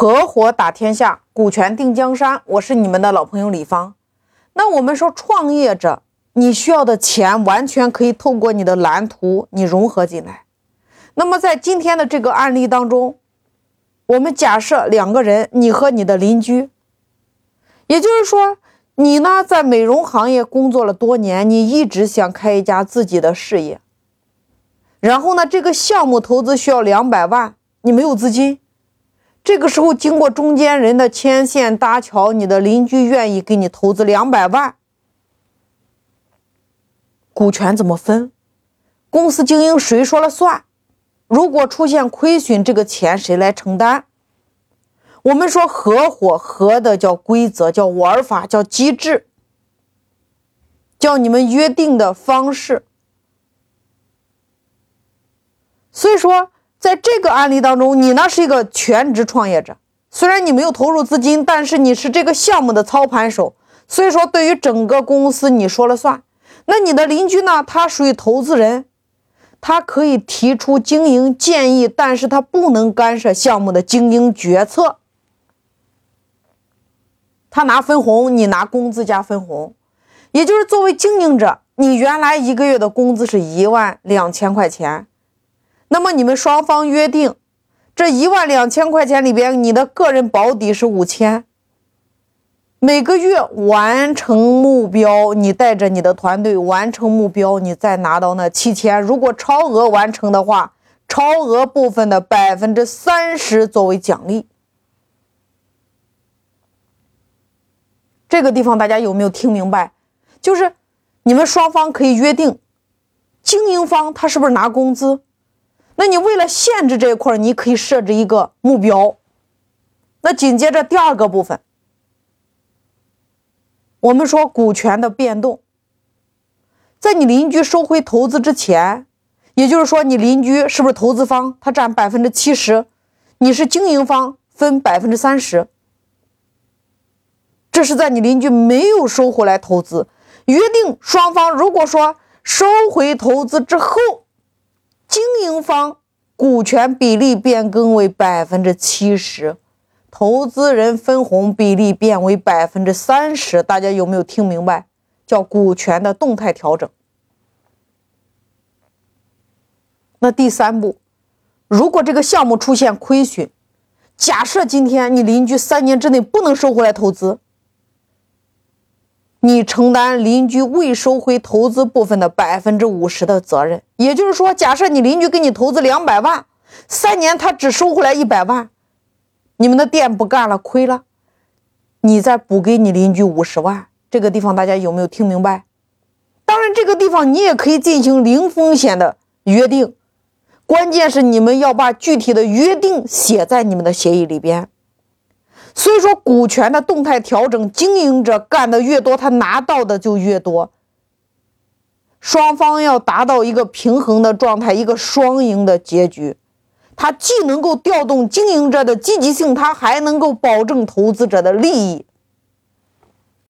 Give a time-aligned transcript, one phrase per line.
[0.00, 2.40] 合伙打天下，股权定江山。
[2.46, 3.92] 我是你们的老朋友李芳。
[4.54, 10.44] 那我们说，创业者你需要的钱，完全可以透过你的蓝图你融合进来。
[11.16, 13.18] 那么在今天的这个案例当中，
[14.06, 16.70] 我们假设两个人，你和你的邻居，
[17.88, 18.56] 也就是说，
[18.94, 23.78] 你呢在美容行业工作了多年，你一直想开一家自己的事业。
[25.00, 28.60] 然后呢，这个项目投资需要两百万，你没有资金。
[29.42, 34.76] 这个时候，经过中间人的牵线搭桥，你的邻居愿意给你投资两百万，
[37.32, 38.30] 股权怎么分？
[39.08, 40.64] 公司经营谁说了算？
[41.26, 44.04] 如果出现亏损，这个钱谁来承担？
[45.22, 49.26] 我们说合伙合的叫规则，叫玩法，叫机制，
[50.98, 52.84] 叫你们约定的方式。
[55.90, 56.50] 所以说。
[56.80, 59.76] 在这个案例当中，你呢是一个全职创业者，
[60.10, 63.54] 虽然你没有投入资金，但是你是这个项目的操盘手，
[63.86, 66.22] 所以说对于整个公司你说了算。
[66.64, 67.62] 那你的邻居呢？
[67.62, 68.86] 他属于投资人，
[69.60, 74.96] 他可以提出经营建议，但是他不能干涉项目的经营决策。
[77.50, 79.74] 他拿分红，你拿工资加分红，
[80.32, 85.06] 也就是作为经营者，你原来一个月的工资是一万两千块钱。
[85.92, 87.34] 那么你们双方约定，
[87.96, 91.44] 这一万两千块钱里边，你的个人保底是五千。
[92.78, 99.02] 每个月完成目标，你带着你的团队完成目标，你再拿到那七千。
[99.02, 100.74] 如果超额完成的话，
[101.08, 104.46] 超额部分的百分之三十作为奖励。
[108.28, 109.92] 这个地方大家有没有听明白？
[110.40, 110.72] 就是
[111.24, 112.60] 你们双方可以约定，
[113.42, 115.20] 经营方他是不是拿工资？
[116.00, 119.18] 那你为了限制这一块，你可以设置一个目标。
[120.22, 121.60] 那紧接着第二个部分，
[124.00, 125.60] 我们说股权的变动，
[126.98, 129.04] 在你邻居收回投资之前，
[129.52, 132.86] 也就是说你邻居是不是投资方，他占百分之七十，
[133.36, 135.68] 你是经营方，分百分之三十。
[137.70, 140.08] 这是在你邻居没有收回来投资，
[140.46, 144.19] 约定双方如果说收回投资之后。
[145.10, 145.96] 经营方
[146.36, 149.56] 股权比例变更为百分之七十，
[150.08, 154.86] 投资人分红比例变为百分之三十，大家有没有听明白？
[155.26, 156.88] 叫股权的动态调整。
[160.20, 160.98] 那第三步，
[161.66, 163.50] 如果这个项目出现亏损，
[164.16, 167.40] 假设今天你邻居三年之内不能收回来投资。
[169.42, 176.44] 你承担邻居未收回投资部分的百分之五十的责任，也就是说，假设你邻居给你投资两百万，
[176.86, 178.68] 三年他只收回来一百万，
[179.56, 181.04] 你们的店不干了，亏了，
[182.02, 183.86] 你再补给你邻居五十万。
[184.10, 185.64] 这个地方大家有没有听明白？
[186.44, 189.94] 当然，这个地方你也可以进行零风险的约定，
[190.66, 194.68] 关键是你们要把具体的约定写在你们的协议里边。
[195.74, 200.70] 所以说，股权的动态调整，经营者干的越多，他拿到的就越多。
[202.20, 206.36] 双方要达到一个平衡的状态，一个双赢的结局。
[206.96, 212.04] 它既能够调动经营者的积极性，它还能够保证投资者的利益。